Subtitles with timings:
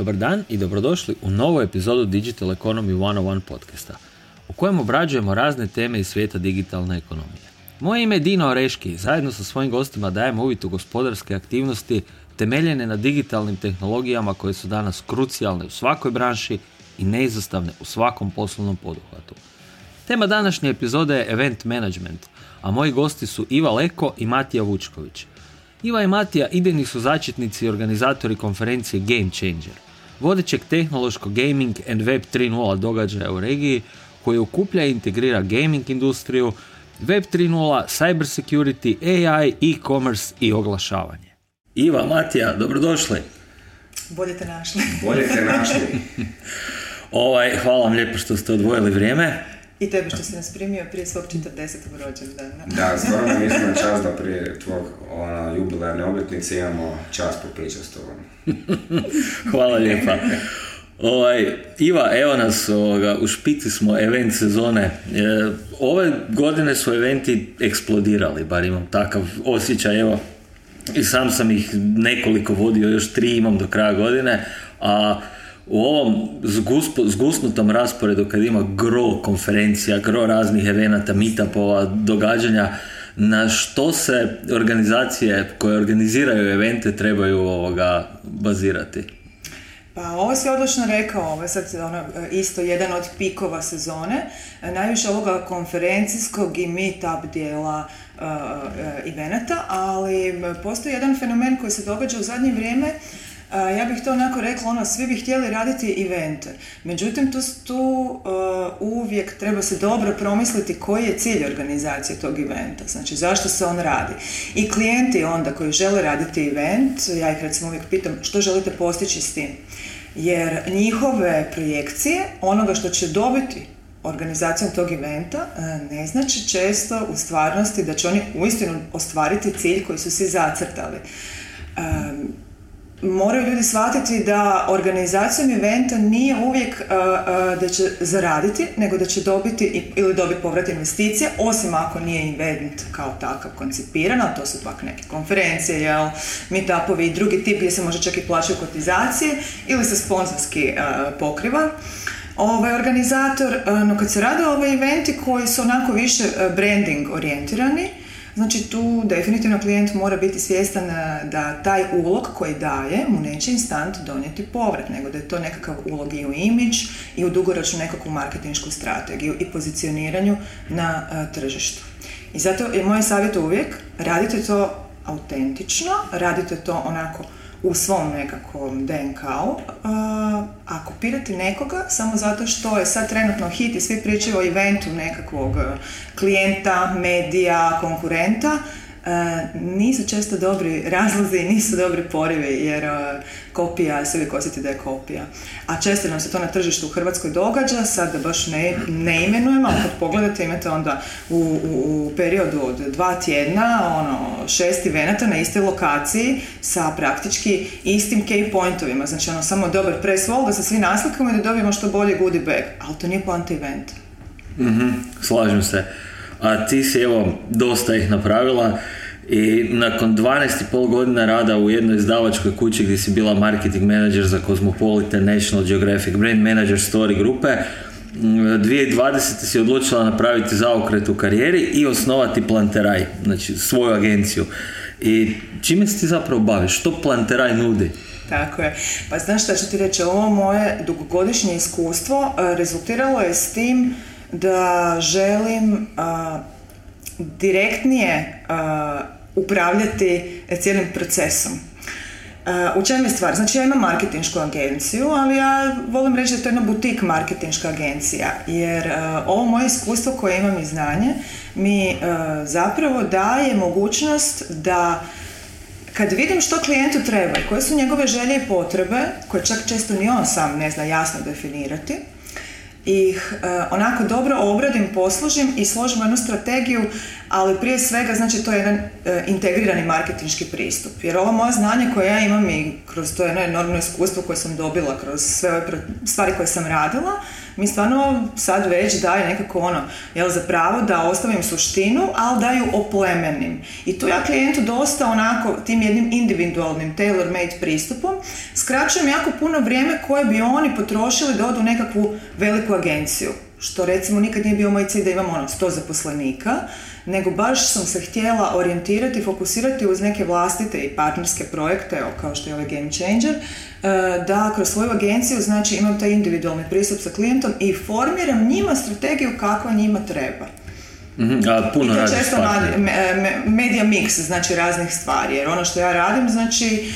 [0.00, 3.94] Dobar dan i dobrodošli u novu epizodu Digital Economy 101 podcasta,
[4.48, 7.48] u kojem obrađujemo razne teme iz svijeta digitalne ekonomije.
[7.80, 12.02] Moje ime je Dino Oreški i zajedno sa svojim gostima dajem uvid u gospodarske aktivnosti
[12.36, 16.58] temeljene na digitalnim tehnologijama koje su danas krucijalne u svakoj branši
[16.98, 19.34] i neizostavne u svakom poslovnom poduhvatu.
[20.06, 22.26] Tema današnje epizode je Event Management,
[22.62, 25.26] a moji gosti su Iva Leko i Matija Vučković.
[25.82, 29.89] Iva i Matija idejni su začetnici i organizatori konferencije Game Changer,
[30.20, 33.82] vodećeg tehnološkog gaming and web 3.0 događaja u regiji
[34.24, 36.52] koji okuplja i integrira gaming industriju,
[37.00, 41.30] web 3.0, cyber security, AI, e-commerce i oglašavanje.
[41.74, 43.18] Iva, Matija, dobrodošli.
[44.10, 44.82] Bolje te našli.
[45.02, 45.80] Bolje te našli.
[47.10, 49.44] ovaj, hvala vam lijepo što ste odvojili vrijeme.
[49.80, 51.76] I tebe što si nas primio prije svog 40.
[52.04, 52.64] rođendana.
[52.66, 57.90] Da, stvarno mi smo čas da prije tvog ona, jubilarne obljetnice imamo čas popričati s
[57.90, 58.14] tobom.
[59.50, 60.16] Hvala lijepa.
[60.98, 64.82] Ovaj, Iva, evo nas, ovoga, u špici smo event sezone.
[64.82, 64.90] E,
[65.78, 70.20] ove godine su eventi eksplodirali, bar imam takav osjećaj, evo,
[70.94, 74.44] i sam sam ih nekoliko vodio, još tri imam do kraja godine,
[74.80, 75.20] a
[75.66, 76.28] u ovom
[77.06, 82.68] zgusnutom rasporedu kad ima gro konferencija, gro raznih evenata, meetupova, događanja,
[83.16, 89.04] na što se organizacije koje organiziraju evente trebaju ovoga bazirati?
[89.94, 94.26] Pa ovo si odlično rekao, ovo je sad ono, isto jedan od pikova sezone.
[94.74, 98.22] Najviše ovoga konferencijskog i meetup dijela uh,
[99.06, 102.86] evenata, ali postoji jedan fenomen koji se događa u zadnje vrijeme
[103.52, 106.48] ja bih to onako rekla, ono, svi bi htjeli raditi evente.
[106.84, 108.20] Međutim, tu, tu
[108.80, 113.78] uvijek treba se dobro promisliti koji je cilj organizacije tog eventa, znači zašto se on
[113.78, 114.12] radi.
[114.54, 119.20] I klijenti onda koji žele raditi event, ja ih recimo uvijek pitam što želite postići
[119.20, 119.48] s tim.
[120.14, 123.66] Jer njihove projekcije, onoga što će dobiti
[124.02, 125.46] organizacijom tog eventa,
[125.90, 130.98] ne znači često u stvarnosti da će oni uistinu ostvariti cilj koji su si zacrtali
[133.02, 136.82] moraju ljudi shvatiti da organizacijom eventa nije uvijek
[137.60, 142.82] da će zaraditi, nego da će dobiti ili dobiti povrat investicije, osim ako nije event
[142.92, 146.08] kao takav koncipiran, a to su pak neke konferencije, jel,
[146.50, 149.30] meetupovi i drugi tip gdje se može čak i plaćaju kotizacije
[149.66, 150.74] ili se sponzorski
[151.18, 151.70] pokriva.
[152.36, 156.24] Ovaj organizator, no kad se rade ove eventi koji su onako više
[156.56, 157.88] branding orijentirani,
[158.34, 163.52] Znači tu definitivno klijent mora biti svjestan eh, da taj ulog koji daje mu neće
[163.52, 166.76] instant donijeti povrat, nego da je to nekakav ulog i u imidž
[167.16, 170.36] i u dugoročnu nekakvu marketinšku strategiju i pozicioniranju
[170.68, 171.82] na eh, tržištu.
[172.34, 177.24] I zato je moj savjet uvijek, radite to autentično, radite to onako
[177.62, 179.60] u svom nekakvom DNK-u,
[180.66, 184.90] a kopirati nekoga samo zato što je sad trenutno hit i svi pričaju o eventu
[184.96, 185.56] nekakvog
[186.18, 188.58] klijenta, medija, konkurenta,
[188.89, 188.89] E,
[189.54, 193.22] nisu često dobri razlozi, nisu dobri porivi jer e,
[193.52, 195.26] kopija se uvijek osjeti da je kopija.
[195.66, 199.26] A često nam se to na tržištu u Hrvatskoj događa, sad da baš ne, ne
[199.26, 205.26] imenujemo, ali kad pogledate imate onda u, u, periodu od dva tjedna ono, šest venata
[205.26, 209.06] na istoj lokaciji sa praktički istim key pointovima.
[209.06, 212.16] Znači ono samo dobar press wall da se svi naslikamo i da dobijemo što bolje
[212.16, 212.64] goodie bag.
[212.80, 213.92] Ali to nije point event.
[214.58, 214.90] mm
[215.22, 215.84] slažem se
[216.40, 218.78] a ti si evo dosta ih napravila
[219.28, 224.40] i nakon 12,5 godina rada u jednoj izdavačkoj kući gdje si bila marketing manager za
[224.46, 227.48] Cosmopolitan, National Geographic, brand manager story grupe,
[228.14, 229.20] 2020.
[229.20, 234.44] si odlučila napraviti zaokret u karijeri i osnovati Planteraj, znači svoju agenciju.
[235.00, 236.78] I čime se ti zapravo baviš?
[236.78, 237.90] Što Planteraj nudi?
[238.28, 238.76] Tako je.
[239.10, 243.94] Pa znaš šta ću ti reći, ovo moje dugogodišnje iskustvo e, rezultiralo je s tim
[244.32, 245.86] da želim
[247.18, 248.42] direktnije
[249.36, 251.52] upravljati cijelim procesom.
[252.76, 253.34] u čem je stvar?
[253.34, 257.68] Znači ja imam marketinšku agenciju, ali ja volim reći da je to jedna butik marketinška
[257.68, 258.92] agencija, jer
[259.26, 261.14] ovo moje iskustvo koje imam i znanje
[261.54, 261.96] mi
[262.44, 265.02] zapravo daje mogućnost da
[265.92, 269.94] kad vidim što klijentu treba i koje su njegove želje i potrebe, koje čak često
[269.94, 271.96] ni on sam ne zna jasno definirati,
[272.84, 276.84] ih e, onako dobro obradim, poslužim i složimo jednu strategiju,
[277.30, 280.92] ali prije svega znači to je jedan e, integrirani marketinški pristup.
[281.02, 284.56] Jer ovo moje znanje koje ja imam i kroz to jedno enormno iskustvo koje sam
[284.56, 285.62] dobila kroz sve ove
[286.06, 287.12] stvari koje sam radila,
[287.56, 289.80] mi stvarno sad već daje nekako ono,
[290.14, 293.62] jel za pravo da ostavim suštinu, ali da ju oplemenim.
[293.86, 298.14] I tu ja klijentu dosta onako tim jednim individualnim tailor-made pristupom
[298.54, 303.30] skraćujem jako puno vrijeme koje bi oni potrošili da odu nekakvu veliku agenciju.
[303.60, 306.54] Što recimo nikad nije bio moj cilj da imam ono 100 zaposlenika,
[307.06, 312.34] nego baš sam se htjela orijentirati i fokusirati uz neke vlastite i partnerske projekte, kao
[312.34, 313.40] što je ovaj Game Changer, e,
[314.26, 319.30] da kroz svoju agenciju znači imam taj individualni pristup sa klijentom i formiram njima strategiju
[319.40, 320.46] kakva njima treba.
[321.18, 322.36] Mm-hmm, a puno I to često
[323.46, 326.92] media mix, znači raznih stvari, jer ono što ja radim, znači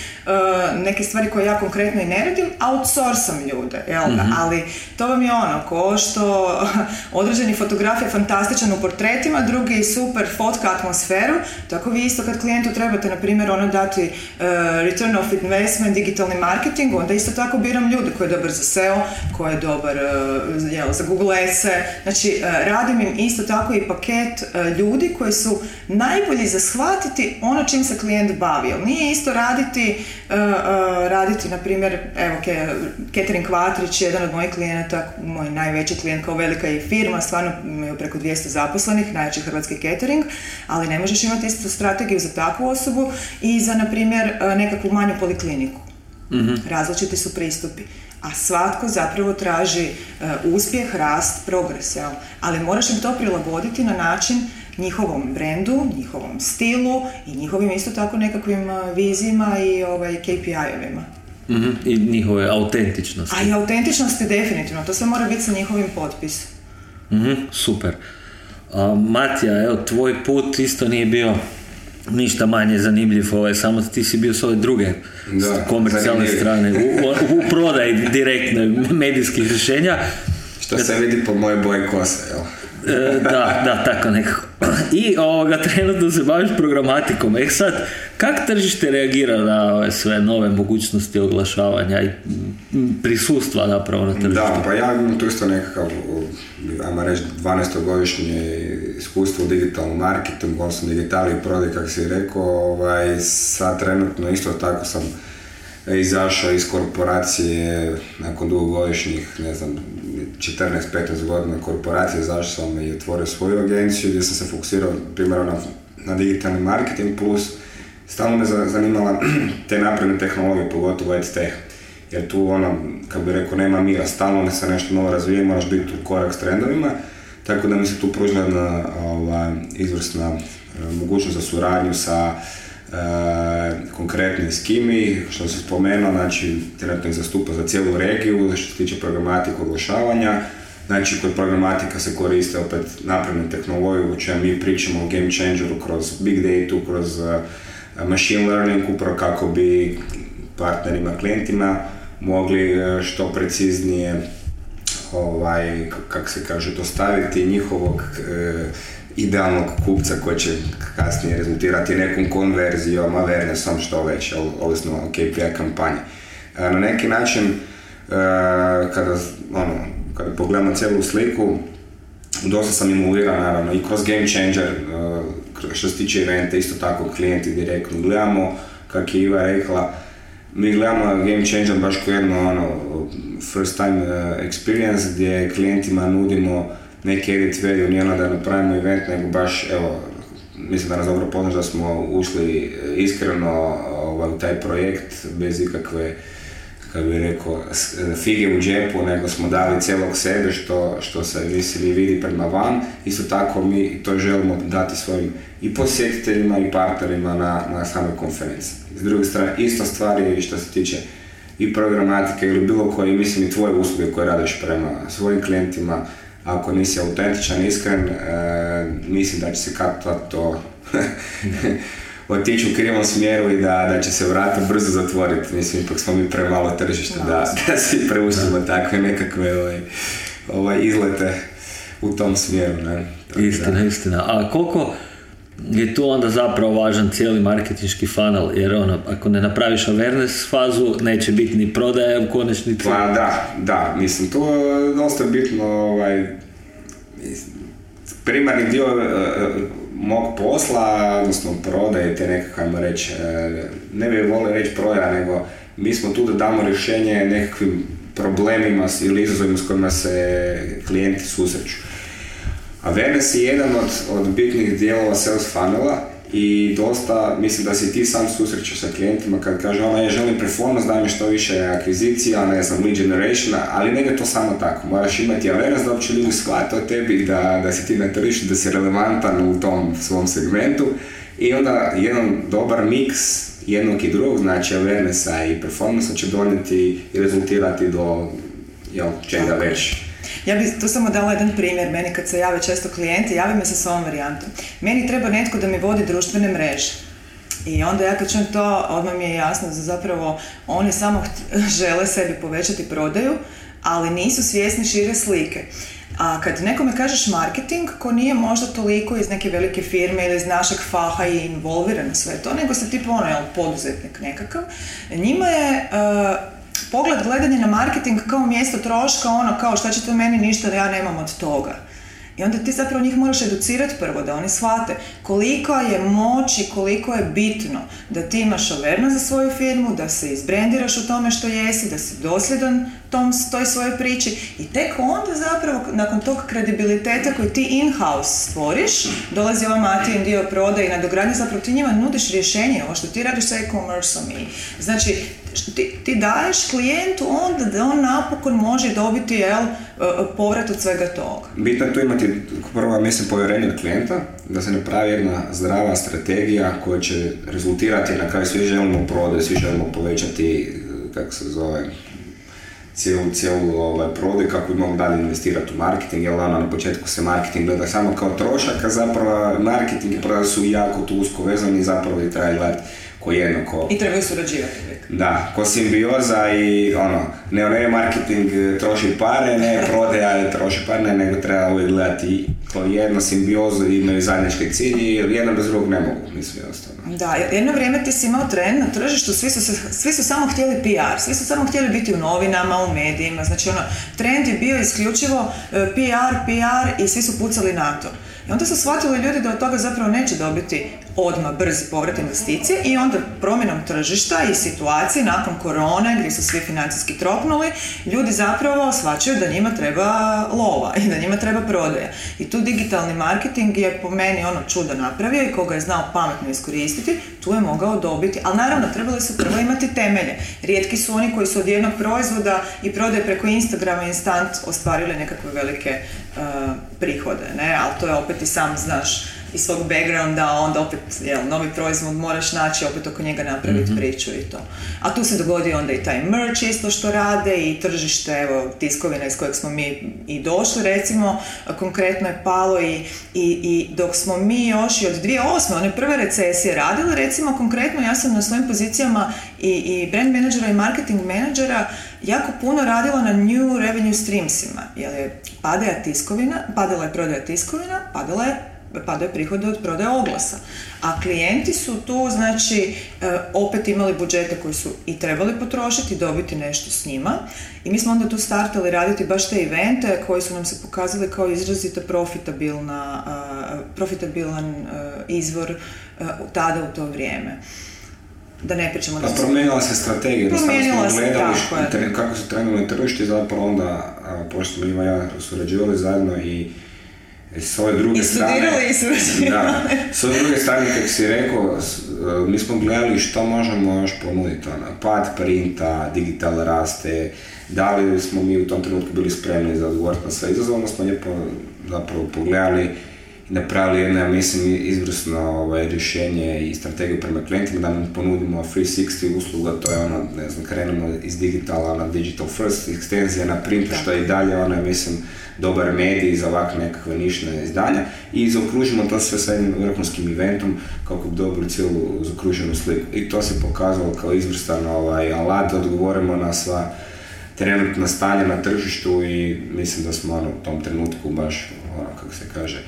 [0.85, 4.23] neke stvari koje ja konkretno i ne radim, outsourcam ljude, jel da?
[4.23, 4.33] Mhm.
[4.39, 4.65] Ali
[4.97, 6.49] to vam je ono, ko što
[7.21, 11.35] određeni fotograf je fantastičan u portretima, drugi super fotka atmosferu,
[11.71, 14.45] tako vi isto kad klijentu trebate, na primjer, ono dati uh,
[14.83, 19.03] return of investment, digitalni marketing, onda isto tako biram ljude koji je dobar za SEO,
[19.37, 24.45] koji je dobar uh, jel, za Google Ese, znači radim im isto tako i paket
[24.79, 28.75] ljudi koji su najbolji za shvatiti ono čim se klijent bavi.
[28.85, 32.37] Nije isto raditi E, e, raditi, na primjer, evo,
[33.15, 37.53] Catering Kvatrić je jedan od mojih klijenata, moj najveći klijent kao velika je firma, stvarno
[37.65, 40.25] imaju preko 200 zaposlenih, najveći hrvatski catering,
[40.67, 44.93] ali ne možeš imati istu strategiju za takvu osobu i za, na primjer, e, nekakvu
[44.93, 45.81] manju polikliniku.
[46.31, 47.83] mm Različiti su pristupi
[48.25, 49.89] a svatko zapravo traži
[50.45, 52.11] uspjeh, rast, progres, jel?
[52.41, 54.37] ali moraš im to prilagoditi na način
[54.79, 58.65] njihovom brendu, njihovom stilu i njihovim isto tako nekakvim
[58.97, 61.03] vizijima i ovaj, KPI-ovima.
[61.49, 63.37] mm I njihove autentičnosti.
[63.39, 66.49] A i autentičnosti definitivno, to sve mora biti sa njihovim potpisom.
[67.11, 67.95] mm Super.
[68.73, 71.35] A, Matija, evo, tvoj put isto nije bio
[72.11, 74.93] ništa manje zanimljiv, ovaj, samo ti si bio s ove druge
[75.33, 79.99] da, komercijalne strane, u, u, prodaji direktne medijskih rješenja.
[80.61, 82.45] Što se vidi po moje boje kose, jel?
[82.87, 84.43] E, da, da, tako nekako.
[84.93, 87.37] I ovoga, trenutno se baviš programatikom.
[87.37, 87.87] E sad,
[88.17, 92.11] kak tržište reagira na ove sve nove mogućnosti oglašavanja i
[93.03, 94.35] prisustva napravo na tržištu?
[94.35, 95.91] Da, pa ja imam tu isto nekakav,
[96.87, 103.21] ajmo reći, 12-godišnje iskustvo u digitalnom marketingu, odnosno digitali i prodaj, kako si rekao, ovaj,
[103.21, 105.03] sad trenutno isto tako sam
[105.87, 109.77] izašao iz korporacije nakon dugogodišnjih, ne znam,
[110.39, 115.55] 14-15 godina korporacije, zašto sam i otvorio svoju agenciju gdje sam se fokusirao primjerno na,
[116.07, 117.53] na digitalni marketing plus
[118.07, 119.21] stalno me zanimala
[119.69, 121.55] te napredne tehnologije, pogotovo EdTech.
[122.11, 122.75] Jer tu ono,
[123.09, 126.39] kako bi rekao, nema mira, stalno se nešto novo razvije, moraš biti u korak s
[126.39, 126.91] trendovima.
[127.47, 130.39] Tako da mi se tu pružila jedna ovaj, izvrsna e,
[130.93, 132.35] mogućnost za suradnju sa
[132.95, 138.71] E, konkretni s Kimi, što se spomenuo, znači trenutno ih zastupa za cijelu regiju, što
[138.71, 140.41] se tiče programatike oglašavanja.
[140.87, 145.81] Znači, kod programatika se koriste opet napredne tehnologije, u čemu mi pričamo o game changeru
[145.87, 147.35] kroz big data, kroz uh,
[148.09, 149.99] machine learning, upravo kako bi
[150.57, 151.77] partnerima, klijentima
[152.21, 154.23] mogli uh, što preciznije
[155.13, 158.03] ovaj, kako se kaže, dostaviti njihovog
[159.17, 160.51] idealnog kupca koji će
[160.97, 165.99] kasnije rezultirati nekom konverzijom, awarenessom, što već, ovisno o KPI kampanji.
[166.59, 167.55] E, na neki način, e,
[168.95, 169.19] kada,
[169.53, 169.75] ono,
[170.17, 171.59] kada pogledamo cijelu sliku,
[172.45, 177.11] dosta sam imuliran naravno i kroz Game Changer, e, što se tiče eventa, isto tako
[177.17, 178.59] klijenti direktno gledamo,
[178.89, 179.95] kako je Iva rekla,
[180.55, 182.69] mi gledamo Game Changer baš kao jedno ono,
[183.53, 184.07] first time
[184.49, 190.01] experience gdje klijentima nudimo neki edit value, nije ono da napravimo event, nego baš, evo,
[190.57, 193.51] mislim da nas dobro poznaš da smo ušli e, iskreno
[193.91, 196.17] ovaj, u taj projekt bez ikakve
[196.95, 197.63] kako bih rekao,
[198.13, 202.47] e, fige u džepu, nego smo dali cijelog sebe što, što se misli vidi prema
[202.47, 202.81] van.
[203.05, 205.33] Isto tako mi to želimo dati svojim
[205.63, 208.77] i posjetiteljima i partnerima na, na samoj konferenciji.
[208.97, 210.97] S druge strane, isto stvar je što se tiče
[211.59, 216.07] i programatike ili bilo koje, mislim i tvoje usluge koje radiš prema svojim klijentima,
[216.45, 218.13] ako nisi autentičan, iskren, e,
[219.09, 220.63] mislim da će se kad to
[222.29, 225.55] otići u krivom smjeru i da, da će se vrata brzo zatvoriti.
[225.55, 229.81] Mislim, ipak smo mi premalo tržište da, da si preuštimo takve nekakve ovaj,
[230.49, 231.35] ovaj, izlete
[232.01, 232.83] u tom smjeru.
[232.83, 233.07] Ne?
[233.37, 234.25] istina, istina.
[234.27, 234.95] A koliko,
[235.71, 240.97] je tu onda zapravo važan cijeli marketinški funnel, jer ono, ako ne napraviš awareness fazu,
[241.01, 242.85] neće biti ni prodaja u konačnici.
[242.85, 246.27] Pa da, da, mislim, to je dosta bitno, ovaj,
[248.25, 249.63] primarni dio uh,
[249.95, 255.47] mog posla, odnosno prodaje te nekako, reći, uh, ne bih volio reći prodaja, nego
[255.77, 257.83] mi smo tu da damo rješenje nekakvim
[258.15, 261.77] problemima ili izazovima s kojima se klijenti susreću.
[262.85, 268.05] Awareness je jedan od, od bitnih dijelova sales funnela i dosta, mislim da se ti
[268.05, 272.47] sam susrećeš sa klijentima kad kaže ona je želim performance, daj mi što više akvizicija,
[272.47, 274.87] ne znam, lead generation, ali ne je to samo tako.
[274.87, 278.47] Moraš imati awareness da uopće ljudi shvate o tebi, da, da si ti na tržištu,
[278.47, 280.87] da si relevantan u tom svom segmentu
[281.39, 287.21] i onda jedan dobar miks jednog i drugog, znači awarenessa i performansa će donijeti i
[287.21, 288.29] rezultirati do
[288.95, 290.05] jel, čega već.
[290.47, 291.91] Ja bih tu samo dala jedan primjer.
[291.91, 294.49] Meni kad se jave često klijenti, javi me se s ovom varijantom.
[294.81, 296.93] Meni treba netko da mi vodi društvene mreže.
[297.67, 301.25] I onda ja kad čujem to, odmah mi je jasno da zapravo oni samo
[301.79, 303.33] žele sebi povećati prodaju,
[303.83, 305.65] ali nisu svjesni šire slike.
[306.19, 310.47] A kad nekome kažeš marketing, ko nije možda toliko iz neke velike firme ili iz
[310.47, 314.63] našeg faha i involviran sve to, nego se tipa ono, jel, poduzetnik nekakav,
[315.11, 315.89] njima je
[316.93, 320.77] pogled gledanje na marketing kao mjesto troška, ono kao šta će to meni ništa da
[320.77, 321.77] ja nemam od toga.
[322.37, 326.71] I onda ti zapravo njih moraš educirati prvo, da oni shvate koliko je moć i
[326.75, 331.31] koliko je bitno da ti imaš averno za svoju firmu, da se izbrendiraš u tome
[331.31, 336.37] što jesi, da si dosljedan tom, toj svojoj priči i tek onda zapravo nakon tog
[336.47, 338.93] kredibiliteta koji ti in-house stvoriš,
[339.31, 343.23] dolazi ovaj Matijan dio proda i nadogradnje, zapravo ti njima nudiš rješenje, ovo što ti
[343.23, 344.47] radiš sa e-commerceom i
[344.83, 345.17] znači
[345.75, 349.65] ti, ti daješ klijentu onda da on napokon može dobiti jel,
[350.37, 351.47] povrat od svega toga.
[351.57, 352.43] Bitno je tu imati
[352.73, 358.31] prvo mislim povjerenje od klijenta, da se napravi jedna zdrava strategija koja će rezultirati na
[358.31, 360.81] kraju svi želimo prodaju, svi želimo povećati
[361.15, 361.91] kako se zove
[362.95, 367.09] cijelu, cijelu ovaj, prodaj, kako bi mogli dalje investirati u marketing, jer ono, na početku
[367.09, 371.43] se marketing gleda samo kao trošak, a zapravo marketing i prodaja su jako tu usko
[371.43, 372.83] vezani i zapravo i treba gledati
[373.25, 373.89] ko jedno ko...
[373.91, 374.75] I trebaju surađivati
[375.09, 377.21] Da, ko simbioza i ono,
[377.51, 382.47] ne ne marketing troši pare, ne prodaja troši pare, ne, nego treba uvijek gledati
[382.81, 387.17] jedno simbiozu imaju zajednički cilj i jedno bez drugog ne mogu, mislim jednostavno.
[387.17, 390.83] Da, jedno vrijeme ti si imao trend na tržištu, svi su, svi su samo htjeli
[390.83, 393.81] PR, svi su samo htjeli biti u novinama, u medijima, znači ono,
[394.17, 398.09] trend je bio isključivo e, PR, PR i svi su pucali na to.
[398.49, 402.83] I onda su shvatili ljudi da od toga zapravo neće dobiti odmah brzi povrat investicije
[402.85, 407.73] i onda promjenom tržišta i situacije nakon korone gdje su svi financijski tropnuli,
[408.07, 412.09] ljudi zapravo shvaćaju da njima treba lova i da njima treba prodaja.
[412.39, 416.51] I tu digitalni marketing je po meni ono čudo napravio i koga je znao pametno
[416.51, 420.39] iskoristiti, tu je mogao dobiti, ali naravno trebali su prvo imati temelje.
[420.63, 425.51] Rijetki su oni koji su od jednog proizvoda i prodaje preko Instagrama instant ostvarili nekakve
[425.51, 426.01] velike
[426.37, 426.43] uh,
[427.01, 427.79] prihode, ne?
[427.81, 432.17] ali to je opet i sam znaš iz svog backgrounda, onda opet jel, novi proizvod
[432.17, 434.59] moraš naći, opet oko njega napraviti mm priču i to.
[435.01, 439.25] A tu se dogodi onda i taj merch isto što rade i tržište, evo, tiskovina
[439.25, 441.43] iz kojeg smo mi i došli, recimo,
[441.79, 445.77] konkretno je palo i, i, i dok smo mi još i od 2008.
[445.77, 450.69] one prve recesije radili, recimo, konkretno ja sam na svojim pozicijama i, i brand menadžera
[450.69, 451.91] i marketing menadžera
[452.23, 458.01] jako puno radila na new revenue streamsima, jer je padaja tiskovina, padala je prodaja tiskovina,
[458.13, 458.74] padala je
[459.07, 460.57] padaju prihode od prodaje oglasa.
[461.01, 466.57] A klijenti su tu, znači, e, opet imali budžete koji su i trebali potrošiti, dobiti
[466.57, 467.39] nešto s njima.
[467.85, 471.31] I mi smo onda tu startali raditi baš te evente koji su nam se pokazali
[471.31, 473.25] kao izrazito profitabilna,
[473.73, 474.85] e, profitabilan e,
[475.29, 475.75] izvor
[476.53, 477.61] tada u to vrijeme
[478.65, 479.27] da ne pričamo da...
[479.27, 484.17] Pa promijenila se strategija, da smo gledali kako su trenuli tržišti, zapravo onda,
[484.53, 486.71] pošto smo ima ja surađivali zajedno i
[487.57, 488.71] E, s ove druge I strane...
[488.91, 488.95] I
[489.51, 489.83] Da,
[490.13, 491.79] s ove druge strane, kako si rekao,
[492.47, 494.69] e, mi smo gledali što možemo još ponuditi.
[494.69, 497.33] Ona, pad printa, digital raste,
[497.69, 500.89] da li smo mi u tom trenutku bili spremni za odgovoriti na sve izazove, onda
[500.89, 501.31] smo lijepo
[501.89, 502.89] zapravo pogledali i
[503.49, 509.37] napravili jedno, ja mislim, izvrsno ovaj, rješenje i strategiju prema klijentima, da nam ponudimo 360
[509.37, 513.89] usluga, to je ono, ne znam, krenemo iz digitala na digital first, ekstenzija na print,
[514.03, 515.17] što je i dalje, ono, mislim,
[515.59, 520.77] dobar medij za ovakve nekakve nišne izdanja i zaokružimo to sve sa jednim vrhunskim eventom
[521.09, 523.07] kako bi dobili cijelu zakruženu sliku.
[523.13, 526.95] I to se pokazalo kao izvrstan ovaj, alat da odgovorimo na sva
[527.55, 532.35] trenutna stanja na tržištu i mislim da smo ono, u tom trenutku baš, ono, kako
[532.35, 532.85] se kaže,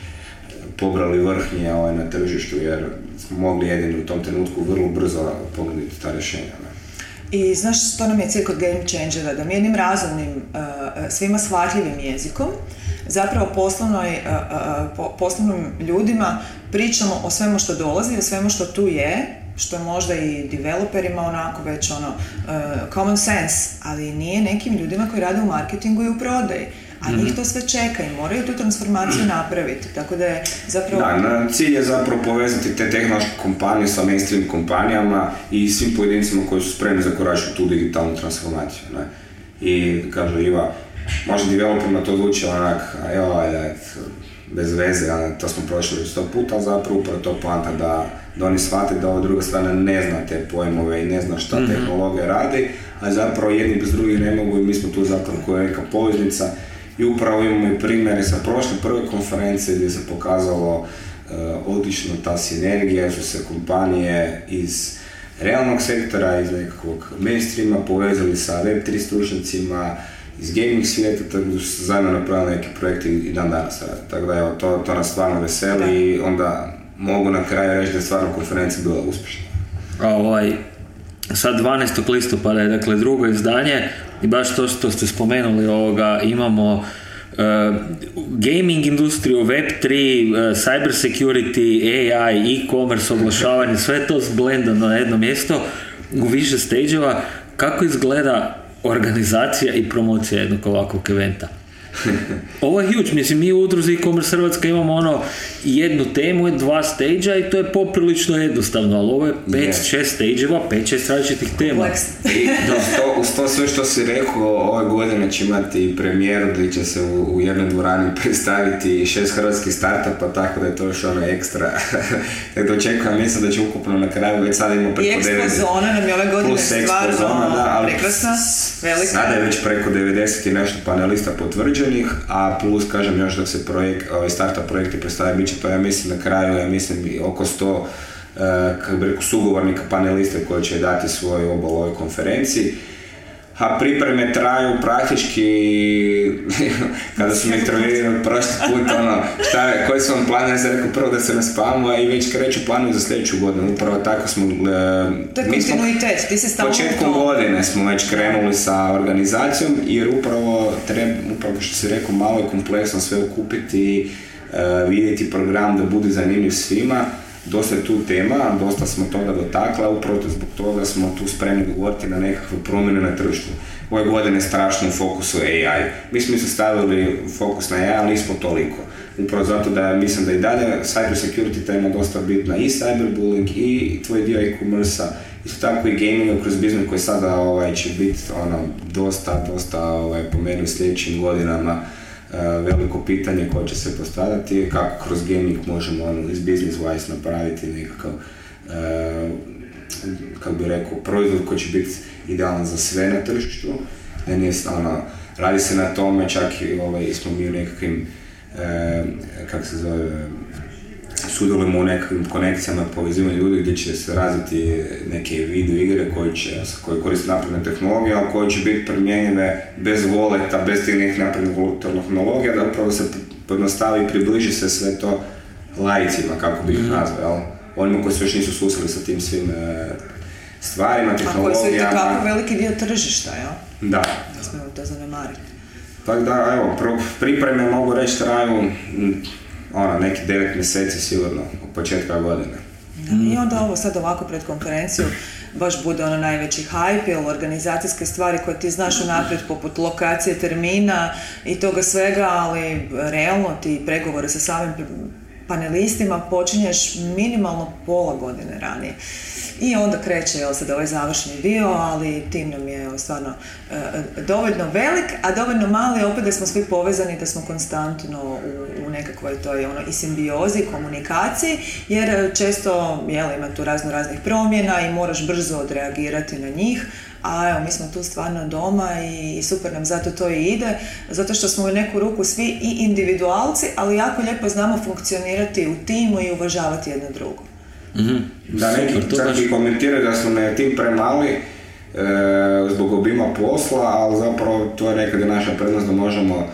[0.78, 2.84] pobrali vrhnje ovaj, na tržištu jer
[3.18, 6.52] smo mogli jedini u tom trenutku vrlo brzo ponuditi ta rješenja.
[7.30, 9.34] I znaš što nam je cilj kod Game Changera?
[9.34, 12.48] Da mi jednim razumnim, uh, svima shvatljivim jezikom
[13.08, 14.18] zapravo poslovnoj,
[14.98, 16.38] uh, poslovnim ljudima
[16.72, 21.22] pričamo o svemu što dolazi, o svemu što tu je, što je možda i developerima
[21.22, 22.12] onako već ono
[22.94, 26.66] common sense, ali nije nekim ljudima koji rade u marketingu i u prodaji
[27.00, 27.36] a njih mhm.
[27.36, 31.02] to sve čeka i moraju tu transformaciju napraviti, tako da je zapravo...
[31.02, 36.60] Da, cilj je zapravo povezati te tehnološke kompanije sa mainstream kompanijama i svim pojedincima koji
[36.60, 39.06] su spremni zakoračiti tu digitalnu transformaciju, ne?
[39.60, 40.72] I, kaže Iva,
[41.26, 43.42] možda developerima to zvuči onak, evo,
[44.52, 48.46] bez veze, a to smo prošli sto puta, ali zapravo upravo to poanta da, da
[48.46, 51.66] oni shvate da ova druga strana ne zna te pojmove i ne zna šta mm
[51.66, 52.68] tehnologija radi,
[53.00, 55.82] a zapravo jedni bez drugih ne mogu i mi smo tu zapravo koja je neka
[55.92, 56.50] poveznica
[57.04, 60.86] upravo imamo i primjere sa prošle prve konferencije gdje se pokazalo uh,
[61.66, 64.98] odlično ta sinergija, su se kompanije iz
[65.40, 69.96] realnog sektora, iz nekakvog mainstreama povezali sa Web3 stručnjacima,
[70.40, 74.00] iz gaming svijeta, tako da su zajedno napravili neki projekti i dan danas rade.
[74.10, 77.98] Tako da evo, to, to nas stvarno veseli i onda mogu na kraju reći da
[77.98, 79.44] je stvarno konferencija bila uspješna.
[80.00, 80.52] A ovaj,
[81.34, 82.10] sad 12.
[82.10, 83.88] listopada je dakle drugo izdanje
[84.22, 86.84] i baš to što ste spomenuli ovoga imamo uh,
[88.28, 89.84] gaming industriju, Web3,
[90.30, 91.82] uh, cyber security,
[92.12, 95.62] AI, e-commerce, oglašavanje, sve to zblendano na jedno mjesto
[96.12, 97.20] u više stageova.
[97.56, 101.48] Kako izgleda organizacija i promocija jednog ovakvog eventa?
[102.60, 105.22] Ovo je huge, mislim mi u udruzi e-commerce Hrvatska imamo ono
[105.64, 109.90] jednu temu, dva stage i to je poprilično jednostavno, ali ovo je pet, yeah.
[109.90, 111.88] šest stage-eva, pet, šest različitih tema.
[112.68, 112.74] da.
[112.96, 117.00] to, uz to sve što si rekao, ove godine će imati premijeru gdje će se
[117.00, 121.70] u, u jednoj dvorani predstaviti šest hrvatskih startupa, tako da je to još ono ekstra.
[122.54, 125.46] tako da očekujem, mislim da će ukupno na kraju, već sada imamo preko 90.
[125.46, 128.30] I zona nam je ove godine stvarno zona, da, ali prekrasna,
[128.82, 129.06] velika.
[129.06, 131.85] Sada je već preko 90 i nešto panelista potvrđeno
[132.28, 135.78] a plus kažem još da se projekt, ovaj starta projekti predstavlja bit će to ja
[135.78, 137.84] mislim na kraju, ja mislim oko 100
[138.36, 142.74] eh, kako bi rekao, sugovornika panelista koji će dati svoj obol ovoj konferenciji.
[143.58, 145.50] A pripreme traju praktički,
[147.16, 150.92] kada su mi intervjuirali prošli put, ono, šta koji su vam plani, ja sam rekao
[150.92, 154.46] prvo da se ne spavamo, i već kreću planovi za sljedeću godinu, upravo tako smo...
[155.34, 161.12] To je kontinuitet, ti se Početkom godine smo već krenuli sa organizacijom, jer upravo treba,
[161.36, 164.10] upravo što si rekao, malo je kompleksno sve ukupiti,
[164.52, 167.04] uh, vidjeti program da bude zanimljiv svima,
[167.50, 172.06] dosta je tu tema, dosta smo toga dotakla, upravo zbog toga smo tu spremni govoriti
[172.06, 173.48] na nekakve promjene na tržištu.
[173.90, 175.90] Ove godine strašno u fokusu AI.
[176.12, 178.76] Mi smo se stavili fokus na AI, ali nismo toliko.
[179.18, 184.02] Upravo zato da mislim da i dalje cyber security tema dosta bitna i cyberbullying i
[184.06, 185.02] tvoj dio e-commerce
[185.44, 188.58] Isto tako i gaming kroz biznis koji sada ovaj, će biti ono,
[188.94, 191.82] dosta, dosta ovaj, po u sljedećim godinama
[192.40, 198.10] veliko pitanje koje će se postavljati kako kroz gaming možemo ono, business wise napraviti nekakav
[198.70, 199.30] e,
[200.40, 201.90] kako bi rekao, proizvod koji će biti
[202.28, 203.74] idealan za sve na tržištu.
[204.26, 205.02] Ne, nije, ono,
[205.36, 208.06] radi se na tome, čak i ovaj, smo mi u nekakvim,
[208.58, 209.04] e,
[209.50, 210.28] kako se zove,
[211.38, 216.62] sudjelujemo u nekakvim konekcijama povezivanju ljudi gdje će se razviti neke video igre koje, će,
[216.84, 221.56] koje koriste napredne tehnologije, ali koje će biti primjenjive bez voleta, bez tih nekih naprednih
[221.82, 223.04] tehnologija, da upravo se
[223.46, 225.24] pojednostavi i približi se sve to
[225.78, 226.88] lajicima, kako bi ih mm.
[226.88, 227.42] nazvao?
[227.76, 229.88] Onima koji se još nisu susreli sa tim svim e,
[230.60, 231.88] stvarima, tehnologijama.
[231.88, 233.90] A koji su i veliki dio tržišta, jel?
[233.90, 234.02] Da.
[234.36, 235.40] Da smo to zanemariti.
[236.06, 238.70] Tako da, evo, pripreme mogu reći traju
[239.76, 242.56] ono, neki devet mjeseci sigurno, od početka godine.
[243.32, 245.06] I onda ovo sad ovako pred konferenciju
[245.54, 251.14] baš bude ono najveći hype ili organizacijske stvari koje ti znaš unaprijed poput lokacije termina
[251.44, 254.72] i toga svega, ali realno ti pregovore sa samim
[255.48, 258.94] panelistima počinješ minimalno pola godine ranije.
[259.60, 263.32] I onda kreće jel, sad ovaj završni dio, ali tim nam je stvarno
[263.70, 268.22] e, e, dovoljno velik, a dovoljno mali, opet da smo svi povezani, da smo konstantno
[268.22, 268.38] u,
[268.86, 274.80] u nekakvoj toj ono, i simbiozi, komunikaciji, jer često jel, ima tu razno raznih promjena
[274.80, 276.86] i moraš brzo odreagirati na njih,
[277.26, 280.78] a evo, mi smo tu stvarno doma i super nam zato to i ide,
[281.10, 285.86] zato što smo u neku ruku svi i individualci, ali jako lijepo znamo funkcionirati u
[285.86, 287.42] timu i uvažavati jedno drugo.
[287.94, 288.30] Mm-hmm.
[288.48, 291.38] Da neki čak i komentiraju da su me tim premali e,
[292.74, 296.46] zbog obima posla, ali zapravo to je nekada naša prednost da možemo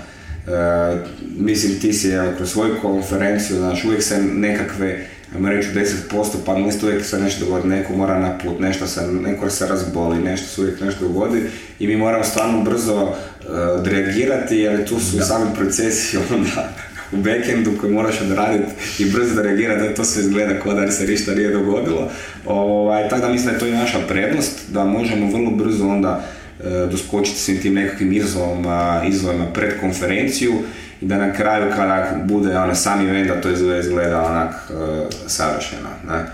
[1.36, 6.86] mislim, ti si evo, kroz svoju konferenciju, znaš, uvijek se nekakve ajmo reći 10% panelista
[6.86, 10.60] uvijek se nešto dogodi, neko mora na put, nešto se, neko se razboli, nešto se
[10.60, 11.42] uvijek nešto dogodi
[11.78, 13.12] i mi moramo stvarno brzo uh,
[13.78, 16.72] odreagirati jer tu su i sami procesi onda
[17.12, 20.90] u backendu koji moraš odraditi i brzo da reagirati da to sve izgleda kao da
[20.90, 22.10] se ništa nije dogodilo.
[22.46, 26.10] Ovaj, tako da mislim da je to i naša prednost, da možemo vrlo brzo onda
[26.10, 26.41] uh,
[26.90, 30.52] doskočiti svim tim nekakvim izazovima, izazovima pred konferenciju
[31.02, 35.88] i da na kraju kada bude ono sami event da to izgleda onak uh, savršeno.
[36.08, 36.24] Ne?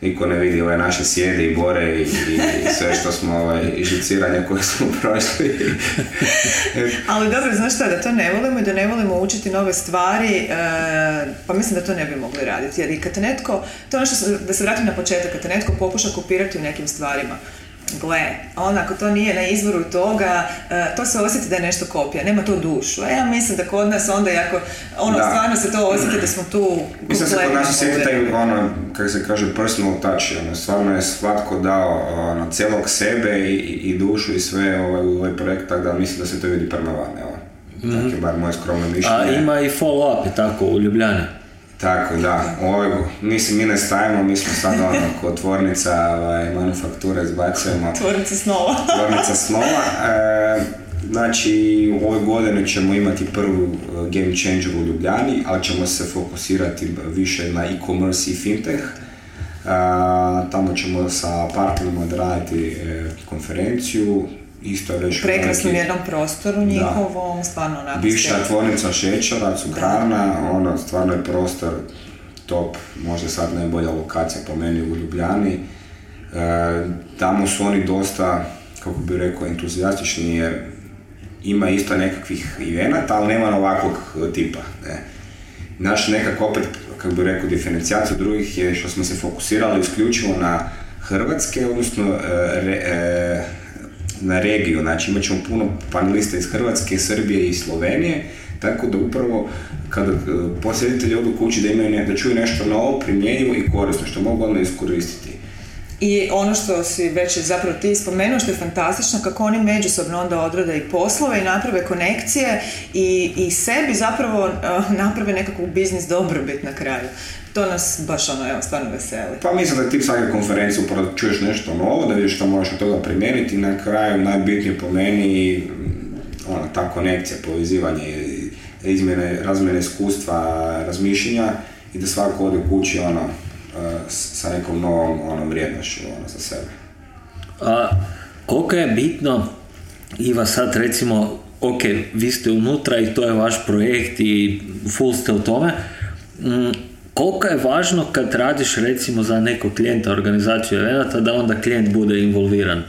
[0.00, 2.38] Niko ne vidi ove naše sjede i bore i, i,
[2.78, 5.76] sve što smo ovaj, žiciranje koje smo prošli.
[7.12, 10.36] Ali dobro, znaš šta, da to ne volimo i da ne volimo učiti nove stvari,
[10.36, 10.48] e,
[11.46, 12.80] pa mislim da to ne bi mogli raditi.
[12.80, 15.48] Jer i kad netko, to je ono što, da se vratim na početak, kad te
[15.48, 17.34] netko pokuša kopirati u nekim stvarima,
[18.00, 18.20] gle,
[18.56, 22.24] onda ako to nije na izvoru toga, e, to se osjeti da je nešto kopija,
[22.24, 23.02] nema to dušu.
[23.02, 24.60] Ja mislim da kod nas onda, ako
[24.98, 28.70] ono, stvarno se to osjeti da smo tu Mislim se kod nas osjeti taj, ono,
[28.96, 33.98] kako se kaže, personal touch, ono, stvarno je svatko dao ono, celog sebe i, i
[33.98, 36.90] dušu i sve ovaj, u ovaj projekt, tako da mislim da se to vidi prema
[36.90, 37.36] van, evo.
[37.82, 38.02] Mm-hmm.
[38.02, 39.36] Tako je bar moje skromno mišljenje.
[39.36, 41.20] A ima i follow-up, je tako, u Ljubljani?
[41.80, 42.90] Tako da, ovaj,
[43.22, 47.92] mislim mi ne stavimo, mi smo sad ono kod tvornica ovaj, manufakture zbacujemo.
[47.98, 48.74] Tvornica snova.
[48.98, 49.82] tvornica snova.
[50.08, 50.60] E,
[51.10, 56.04] znači, u ovoj godini ćemo imati prvu e, game changer u Ljubljani, ali ćemo se
[56.04, 58.82] fokusirati više na e-commerce i fintech.
[58.82, 59.68] E,
[60.50, 64.28] tamo ćemo sa partnerima odraditi e, konferenciju,
[64.62, 65.22] isto već...
[65.22, 68.00] Prekrasnom jednom prostoru njihovom, stvarno onako...
[68.00, 71.72] Bivša tvornica šećera, cukrarna, ono, stvarno je prostor
[72.46, 75.52] top, možda sad najbolja lokacija po meni u Ljubljani.
[75.52, 75.58] E,
[77.18, 78.44] tamo su oni dosta,
[78.84, 80.54] kako bi rekao, entuzijastični jer
[81.44, 83.92] ima isto nekakvih eventa, ali nema ovakvog
[84.34, 84.58] tipa.
[84.86, 85.02] Ne.
[85.78, 90.70] Naš nekako opet, kako bi rekao, diferencijaciju drugih je što smo se fokusirali isključivo na
[91.00, 93.44] Hrvatske, odnosno e, e,
[94.20, 98.24] na regiju, znači imat ćemo puno panelista iz Hrvatske, Srbije i Slovenije,
[98.60, 99.48] tako da upravo
[99.90, 100.16] kada e,
[100.62, 104.44] posjetitelji odu kući da imaju ne, da čuju nešto novo, primjenjivo i korisno, što mogu
[104.44, 105.27] onda iskoristiti.
[106.00, 110.40] I ono što si već zapravo ti spomenuo što je fantastično kako oni međusobno onda
[110.40, 112.62] odrade i poslove i naprave konekcije
[112.94, 117.08] i, i sebi zapravo uh, naprave nekakvu biznis dobrobit na kraju.
[117.52, 119.36] To nas baš ono, evo, stvarno veseli.
[119.42, 122.78] Pa mislim da ti svake konferencije upravo čuješ nešto novo, da vidiš što možeš od
[122.78, 125.62] toga primijeniti na kraju najbitnije po meni
[126.48, 128.26] ona, ta konekcija, povezivanje,
[128.84, 130.42] izmjene, razmjene iskustva,
[130.86, 131.52] razmišljenja
[131.94, 133.20] i da svako ode kući ono,
[134.08, 136.70] sa nekom novom onom vrijednošću ono, za sebe.
[137.60, 137.90] A
[138.46, 139.46] koliko je bitno,
[140.18, 141.82] Iva, sad recimo, ok,
[142.14, 144.62] vi ste unutra i to je vaš projekt i
[144.96, 145.72] full ste u tome,
[146.40, 146.72] mm,
[147.14, 152.22] koliko je važno kad radiš recimo za nekog klijenta organizaciju eventa da onda klijent bude
[152.22, 152.82] involviran?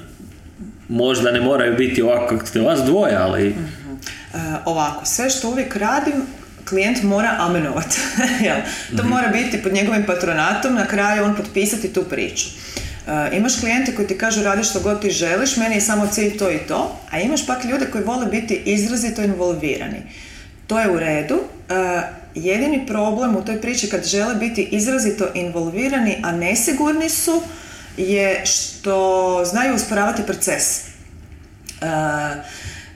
[0.90, 3.50] Možda ne moraju biti ovako kako ste vas dvoje, ali...
[3.50, 6.14] Uh, ovako, sve što uvijek radim
[6.70, 7.98] klijent mora amenovati.
[8.98, 9.10] to mhm.
[9.10, 12.48] mora biti pod njegovim patronatom, na kraju on potpisati tu priču.
[13.08, 16.38] Uh, imaš klijente koji ti kažu radi što god ti želiš, meni je samo cilj
[16.38, 20.02] to i to, a imaš pak ljude koji vole biti izrazito involvirani.
[20.68, 21.36] To je u redu.
[21.36, 22.04] Uh,
[22.36, 27.42] jedini problem u toj priči kad žele biti izrazito involvirani, a nesigurni su,
[27.98, 30.82] je što znaju usporavati proces.
[31.82, 31.88] Uh,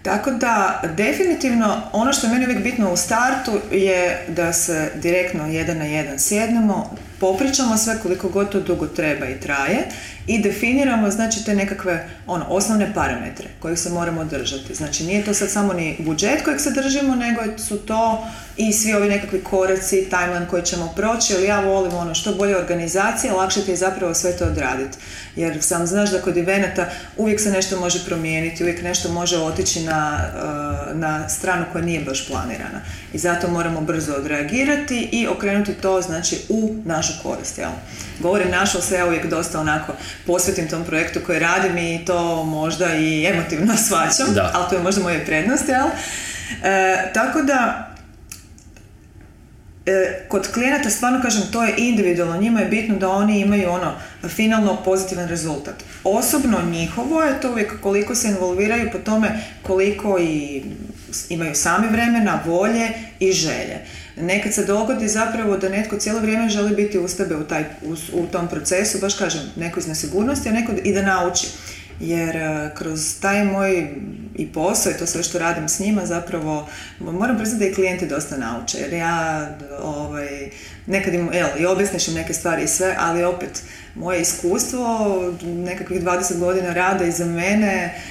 [0.04, 5.48] tako da, definitivno, ono što je meni uvijek bitno u startu je da se direktno
[5.48, 9.88] jedan na jedan sjednemo, popričamo sve koliko god to dugo treba i traje
[10.28, 14.76] i definiramo znači te nekakve ono, osnovne parametre kojih se moramo držati.
[14.76, 18.94] Znači nije to sad samo ni budžet kojeg se držimo, nego su to i svi
[18.94, 23.62] ovi nekakvi koraci, timeline koji ćemo proći, ali ja volim ono što bolje organizacije, lakše
[23.62, 24.98] ti je zapravo sve to odraditi.
[25.36, 29.84] Jer sam znaš da kod evenata uvijek se nešto može promijeniti, uvijek nešto može otići
[29.84, 32.82] na, eh, na stranu koja nije baš planirana.
[33.14, 37.58] I zato moramo brzo odreagirati i okrenuti to znači u našu korist.
[37.58, 37.70] Jel?
[38.20, 39.94] Govorim našu, sve ja uvijek dosta onako
[40.28, 45.04] posvetim tom projektu koji radim i to možda i emotivno svačam, ali to je možda
[45.04, 45.70] moja prednost.
[45.70, 45.88] Jel?
[46.64, 47.90] E, tako da
[49.86, 53.94] E, kod klijenata stvarno kažem to je individualno, njima je bitno da oni imaju ono
[54.30, 55.76] finalno pozitivan rezultat.
[56.04, 59.30] Osobno njihovo je to uvijek koliko se involviraju po tome
[59.62, 60.64] koliko i
[61.30, 63.80] imaju sami vremena, volje i želje.
[64.18, 67.64] Nekad se dogodi zapravo da netko cijelo vrijeme želi biti uz tebe u, taj,
[68.14, 71.48] u, tom procesu, baš kažem, neko iz nesigurnosti, a neko i da nauči.
[72.00, 73.88] Jer e, kroz taj moj
[74.36, 78.08] i posao i to sve što radim s njima zapravo moram priznati da i klijenti
[78.08, 79.50] dosta nauče jer ja
[79.82, 80.50] ovaj,
[80.86, 83.64] nekad im, jel, i objasniš neke stvari i sve, ali opet
[83.96, 85.10] moje iskustvo
[85.44, 88.02] nekakvih 20 godina rada iza mene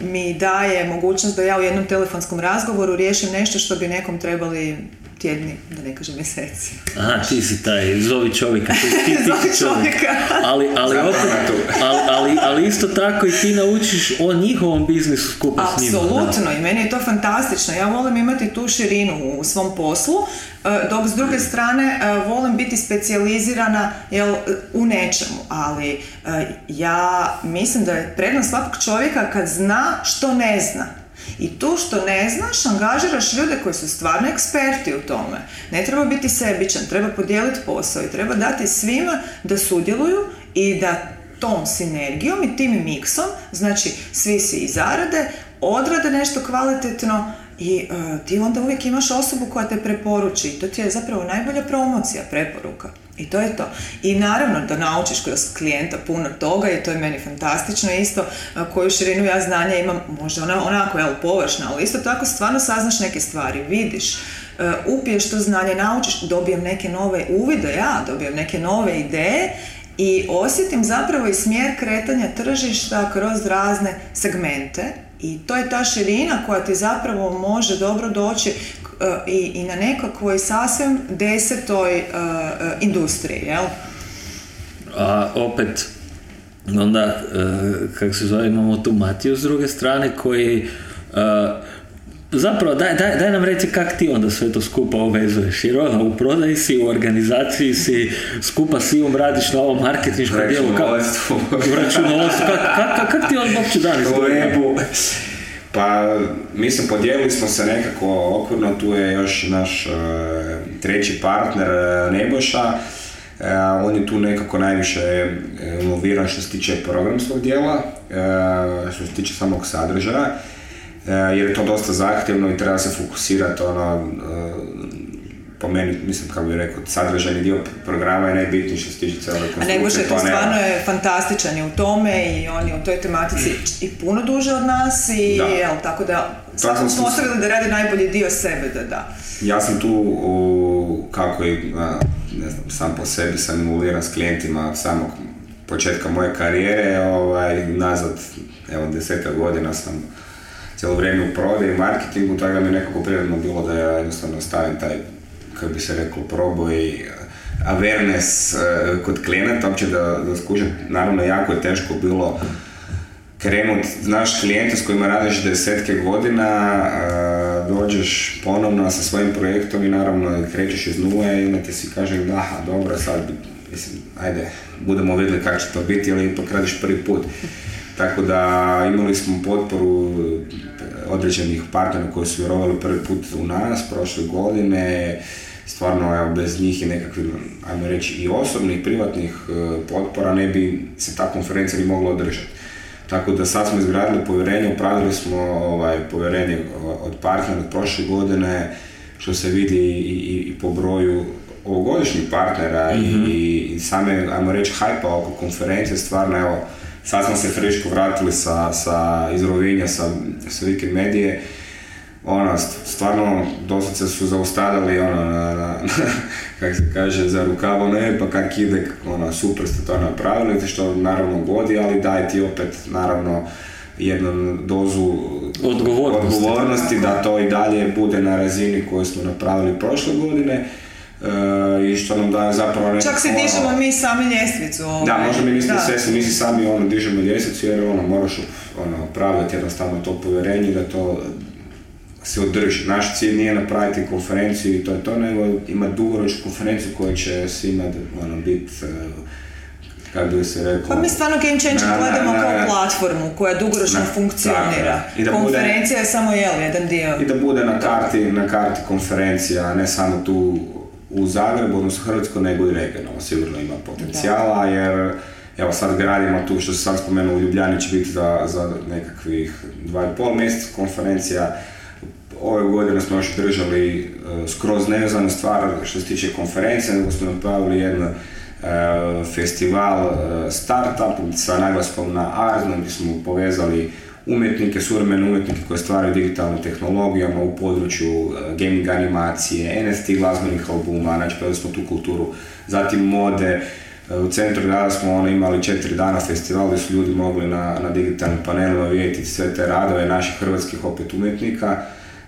[0.00, 4.76] mi daje mogućnost da ja u jednom telefonskom razgovoru riješim nešto što bi nekom trebali
[5.20, 6.74] tjedni, da ne kažem mjeseci.
[6.98, 8.72] Aha, ti si taj, zovi čovjeka.
[8.72, 10.06] Ti, ti, ti čovjeka.
[10.44, 11.20] Ali, ali, opet,
[11.82, 15.98] ali, ali, ali, isto tako i ti naučiš o njihovom biznisu skupa s njima.
[15.98, 17.74] Apsolutno, i meni je to fantastično.
[17.74, 20.14] Ja volim imati tu širinu u svom poslu,
[20.64, 24.34] e, dok s druge strane e, volim biti specijalizirana jel,
[24.72, 26.00] u nečemu, ali e,
[26.68, 30.99] ja mislim da je prednost svakog čovjeka kad zna što ne zna.
[31.38, 35.38] I tu što ne znaš, angažiraš ljude koji su stvarno eksperti u tome.
[35.70, 41.02] Ne treba biti sebičan, treba podijeliti posao i treba dati svima da sudjeluju i da
[41.40, 48.26] tom sinergijom i tim miksom, znači svi si i zarade, odrade nešto kvalitetno i uh,
[48.26, 52.90] ti onda uvijek imaš osobu koja te preporuči to ti je zapravo najbolja promocija, preporuka.
[53.20, 53.70] I to je to.
[54.02, 58.24] I naravno da naučiš kroz klijenta puno toga i to je meni fantastično isto
[58.74, 63.00] koju širinu ja znanja imam, možda ona, onako jel, površna, ali isto tako stvarno saznaš
[63.00, 64.18] neke stvari, vidiš,
[64.86, 69.52] upiješ to znanje, naučiš, dobijem neke nove uvide, ja dobijem neke nove ideje
[69.98, 76.42] i osjetim zapravo i smjer kretanja tržišta kroz razne segmente i to je ta širina
[76.46, 78.54] koja ti zapravo može dobro doći
[79.26, 82.04] i, i na nekakvoj sasvim desetoj uh,
[82.80, 83.64] industriji, jel?
[84.96, 85.88] A opet,
[86.78, 87.22] onda,
[87.98, 90.68] kako se zove, imamo tu Matiju s druge strane koji
[92.32, 96.04] Zapravo, daj, daj, daj nam reci kak ti onda sve to skupa uvezuješ, jer ono,
[96.04, 98.12] u prodaji si, u organizaciji si,
[98.42, 100.68] skupa si um radiš na ovom marketinškom dijelu.
[100.68, 102.46] U računovodstvu.
[102.46, 103.96] Kak, kak, kak, ti onda uopće dan
[105.72, 106.18] Pa,
[106.54, 109.92] mislim, podijelili smo se nekako okvirno, tu je još naš uh,
[110.82, 113.46] treći partner uh, Nebojša, uh,
[113.84, 115.26] on je tu nekako najviše
[115.80, 117.82] involviran što se tiče programskog dijela,
[118.92, 120.36] što se tiče samog sadržaja,
[121.06, 124.12] jer je to dosta zahtjevno i treba se fokusirati ono,
[125.60, 129.40] po meni, mislim, kako bih rekao, sadržajni dio programa je najbitniji što se tiče cijele
[129.40, 129.74] konstrukcije.
[129.74, 133.00] A Neboš je to stvarno je fantastičan je u tome i on je u toj
[133.00, 135.44] tematici i puno duže od nas i da.
[135.44, 139.08] jel, tako da svakom smo ostavili da radi najbolji dio sebe, da da.
[139.40, 141.74] Ja sam tu, u, kako i,
[142.36, 145.10] ne znam, sam po sebi sam involuiran s klijentima od samog
[145.66, 148.20] početka moje karijere, ovaj, nazad,
[148.72, 150.02] evo, deseta godina sam
[150.80, 153.90] cijelo vrijeme u prodaji i marketingu, tako da mi je nekako prirodno bilo da ja
[153.90, 154.96] jednostavno stavim taj
[155.54, 157.08] kako bi se reklo, proboj eh,
[157.66, 160.68] awareness eh, kod klijenata, uopće da, da skužem.
[160.88, 162.40] Naravno, jako je teško bilo
[163.38, 169.88] krenut, znaš klijente s kojima radiš desetke godina, eh, dođeš ponovno sa svojim projektom i
[169.88, 173.20] naravno krećeš iz nule i onda ti si kaže da, dobro, sad
[173.70, 174.50] mislim, ajde,
[174.86, 177.26] budemo vidjeli kako će to biti, ali ipak radiš prvi put.
[177.96, 180.14] Tako da imali smo potporu
[181.10, 185.18] određenih partnera koji su vjerovali prvi put u nas prošle godine,
[185.66, 187.26] stvarno evo, bez njih i nekakvih,
[187.70, 189.52] ajmo reći, i osobnih, privatnih e,
[189.88, 192.46] potpora ne bi se ta konferencija ni mogla održati.
[193.10, 196.58] Tako da sad smo izgradili povjerenje, upravili smo ovaj, povjerenje
[197.02, 198.76] od partnera od prošle godine,
[199.18, 201.24] što se vidi i, i, i po broju
[201.64, 203.24] ovogodišnjih partnera i, mhm.
[203.28, 206.58] i same, ajmo reći, hajpa oko konferencije, stvarno evo,
[207.04, 209.42] sad smo se friško vratili sa, sa iz
[209.86, 210.04] sa,
[210.48, 211.42] sa Weekend Medije,
[212.24, 215.74] ono, stvarno doslovce su zaustavljali ono, na, na,
[216.60, 220.94] kak se kaže, za rukavo ne, pa kak ide, ono, super ste to napravili, što
[220.94, 223.48] naravno godi, ali daj ti opet, naravno,
[223.98, 225.18] jednu dozu
[225.62, 226.26] odgovornosti.
[226.26, 230.68] odgovornosti da to i dalje bude na razini koju smo napravili prošle godine.
[231.22, 233.12] E, i što nam daje zapravo nekako...
[233.12, 234.84] Čak se dižemo ono, mi sami ljestvicu.
[234.84, 235.06] Ovaj.
[235.06, 238.40] Da, možda mi mislite sve, mi si sami ono, dižemo ljestvicu jer ono, moraš
[238.86, 241.22] ono, praviti jednostavno to povjerenje da to
[242.22, 242.88] se održi.
[242.88, 247.48] Naš cilj nije napraviti konferenciju i to je to, nego ima dugoročnu konferenciju koja će
[247.48, 247.84] svima
[248.22, 248.88] ono, biti uh,
[250.12, 250.88] kako bi se rekao...
[250.88, 255.02] Pa mi stvarno Game Changer gledamo kao platformu koja dugoročno funkcionira.
[255.16, 257.16] I da Konferencija bude, je samo jel, jedan dio.
[257.20, 260.58] I da bude na karti, na karti konferencija, a ne samo tu
[261.10, 263.20] u Zagrebu, odnosno Hrvatskoj, nego i regionalno.
[263.20, 265.12] Sigurno ima potencijala, jer
[265.58, 269.64] evo sad gradimo tu, što se sad spomenuo, u Ljubljani će biti za, za nekakvih
[269.84, 271.56] dva i pol mjeseca konferencija,
[272.42, 277.32] ove godine smo još držali uh, skroz nevezanu stvar što se tiče konferencije, nego smo
[277.32, 280.12] napravili jedan uh, festival uh,
[280.52, 283.92] startup sa naglaskom na ARS, gdje smo povezali
[284.26, 291.16] umjetnike, suvremene umjetnike koji stvaraju digitalnim tehnologijama u području e, gaming animacije, NFT glazbenih albuma,
[291.16, 292.26] znači pa smo tu kulturu,
[292.66, 293.60] zatim mode,
[294.10, 297.78] e, u centru grada smo ono, imali četiri dana festival gdje su ljudi mogli na,
[297.82, 301.82] na digitalnim panelima vidjeti sve te radove naših hrvatskih opet umjetnika,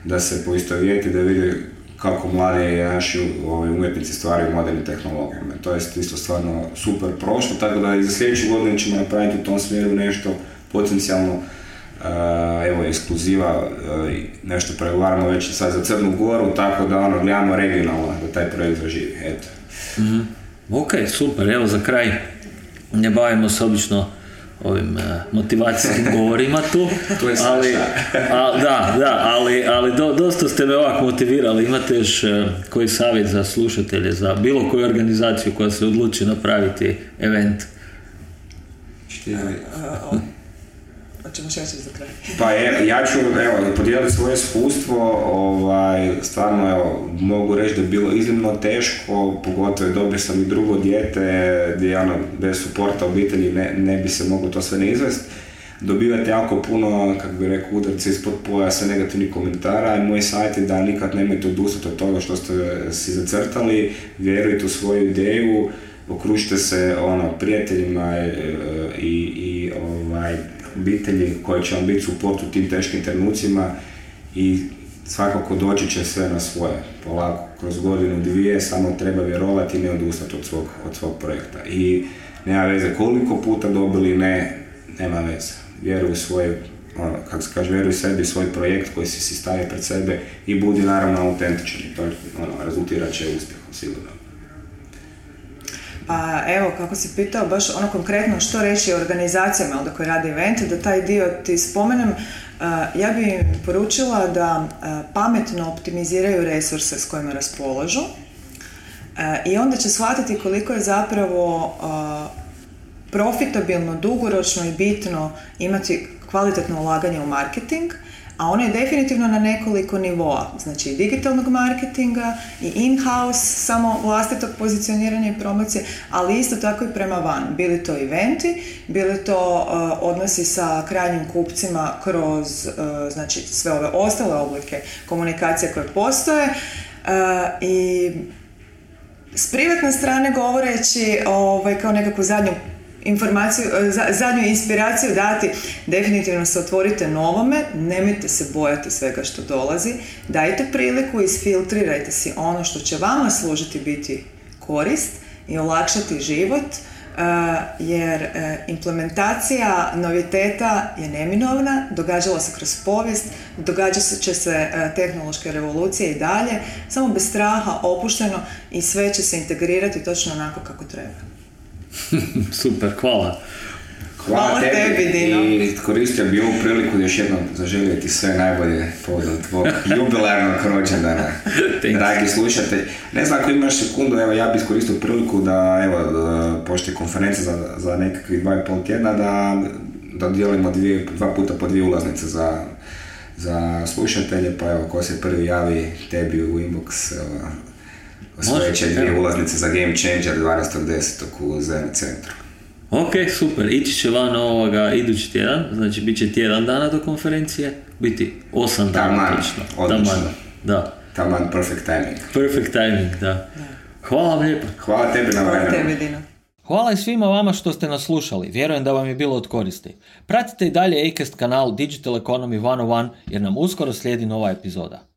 [0.05, 1.55] da se poistovijeti, da vide
[2.03, 5.55] kako mladi naši ovaj, umjetnici stvaraju modernim tehnologijama.
[5.63, 9.45] To je isto stvarno super prošlo, tako da i za sljedeću godinu ćemo napraviti u
[9.45, 10.35] tom smjeru nešto
[10.73, 11.43] potencijalno
[12.67, 13.69] evo ekskluziva,
[14.43, 18.81] nešto pregovaramo već sad za Crnu Goru, tako da ono gledamo regionalno da taj projekt
[18.81, 19.49] zaživi, eto.
[19.99, 22.13] mm Ok, super, evo za kraj
[22.93, 24.07] ne bavimo se obično
[24.65, 26.89] ovim uh, motivacijskim govorima tu.
[27.47, 27.77] ali,
[28.31, 31.65] a, da, da, ali, ali do, dosta ste me ovako motivirali.
[31.65, 32.31] Imate još uh,
[32.71, 37.63] koji savjet za slušatelje, za bilo koju organizaciju koja se odluči napraviti event?
[41.23, 42.09] Hoćemo za kraj.
[42.39, 47.89] Pa je, ja ću evo, podijeliti svoje iskustvo, ovaj, stvarno evo, mogu reći da je
[47.89, 51.23] bilo iznimno teško, pogotovo je dobio sam i drugo dijete
[51.77, 55.25] gdje ono, bez suporta obitelji ne, ne bi se moglo to sve ne izvesti.
[55.81, 60.63] Dobivate jako puno, kako bi rekao, udarca ispod pojasa, negativnih komentara i moj savjet je
[60.63, 62.53] da nikad nemojte odustati od toga što ste
[62.93, 65.71] si zacrtali, vjerujte u svoju ideju,
[66.09, 68.33] okružite se ono, prijateljima e,
[68.99, 70.37] i, i ovaj,
[70.77, 73.71] obitelji koje će vam biti suport u tim teškim trenucima
[74.35, 74.63] i
[75.07, 79.91] svakako doći će sve na svoje, polako, kroz godinu, dvije, samo treba vjerovati i ne
[79.91, 81.65] odustati od svog, od svog projekta.
[81.65, 82.05] I
[82.45, 84.59] nema veze koliko puta dobili, ne,
[84.99, 85.53] nema veze.
[85.83, 86.57] Vjeruj svoj,
[86.99, 90.61] ono, kako se kaže, vjeruj sebi, svoj projekt koji si si stavio pred sebe i
[90.61, 91.81] budi naravno autentičan.
[91.97, 92.03] To
[92.43, 94.22] ono, rezultirat će uspjehom, sigurno.
[96.07, 100.67] Pa evo, kako si pitao, baš ono konkretno što reći organizacijama onda koje rade evente,
[100.67, 102.15] da taj dio ti spomenem, e,
[102.95, 103.35] ja bih
[103.67, 110.73] poručila da e, pametno optimiziraju resurse s kojima raspolažu e, i onda će shvatiti koliko
[110.73, 111.75] je zapravo
[113.11, 117.93] profitabilno, dugoročno i bitno imati kvalitetno ulaganje u marketing,
[118.37, 125.29] a ono je definitivno na nekoliko nivoa, znači digitalnog marketinga i in-house, samo vlastitog pozicioniranja
[125.29, 127.43] i promocije, ali isto tako i prema van.
[127.57, 133.89] Bili to eventi, bili to uh, odnosi sa krajnjim kupcima kroz uh, znači sve ove
[133.89, 137.11] ostale oblike komunikacije koje postoje uh,
[137.61, 138.11] i
[139.35, 142.53] s privatne strane govoreći ovaj, kao nekakvu zadnju
[143.05, 145.51] informaciju, e, zadnju inspiraciju dati,
[145.87, 149.95] definitivno se otvorite novome, nemojte se bojati svega što dolazi,
[150.29, 154.25] dajte priliku, isfiltrirajte si ono što će vama služiti biti
[154.59, 155.11] korist
[155.49, 157.23] i olakšati život, e,
[157.79, 163.25] jer e, implementacija noviteta je neminovna, događala se kroz povijest,
[163.59, 166.53] događat će se tehnološke revolucije i dalje,
[166.89, 171.32] samo bez straha, opušteno i sve će se integrirati točno onako kako treba.
[172.63, 173.43] Super, hvala.
[174.27, 175.43] Hvala, tebi, Dino.
[175.45, 181.27] I koristio bi ovu priliku još jednom zaželjeti sve najbolje povodom tvog jubilarnog rođendana,
[181.93, 182.81] dragi slušatelj.
[183.13, 187.45] Ne znam ako imaš sekundu, evo ja bih iskoristio priliku da, evo, pošto je konferencija
[187.45, 189.63] za, za nekakvih dva i pol tjedna, da,
[190.15, 192.65] da dijelimo dvije, dva puta po dvije ulaznice za,
[193.37, 197.49] za slušatelje, pa evo, ko se prvi javi tebi u inbox, evo,
[198.39, 201.23] Osvojit će dvije ulaznice za Game Changer 12.10.
[201.41, 202.33] u Zen centru.
[202.91, 203.73] Ok, super.
[203.73, 208.93] Ići će van ovoga idući tjedan, znači bit će tjedan dana do konferencije, biti osam
[208.93, 209.85] dana Taman, točno.
[209.85, 210.15] Odlično.
[210.15, 210.95] Taman, da.
[211.17, 212.17] Taman, perfect timing.
[212.35, 213.49] Perfect timing, da.
[214.03, 214.67] Hvala vam lijepo.
[214.79, 215.71] Hvala tebi na vremenu.
[215.71, 216.19] Hvala tebi, Dino.
[216.65, 218.51] Hvala i svima vama što ste nas slušali.
[218.51, 219.97] Vjerujem da vam je bilo od koristi.
[220.27, 225.12] Pratite i dalje Acast kanal Digital Economy 101 jer nam uskoro slijedi nova epizoda.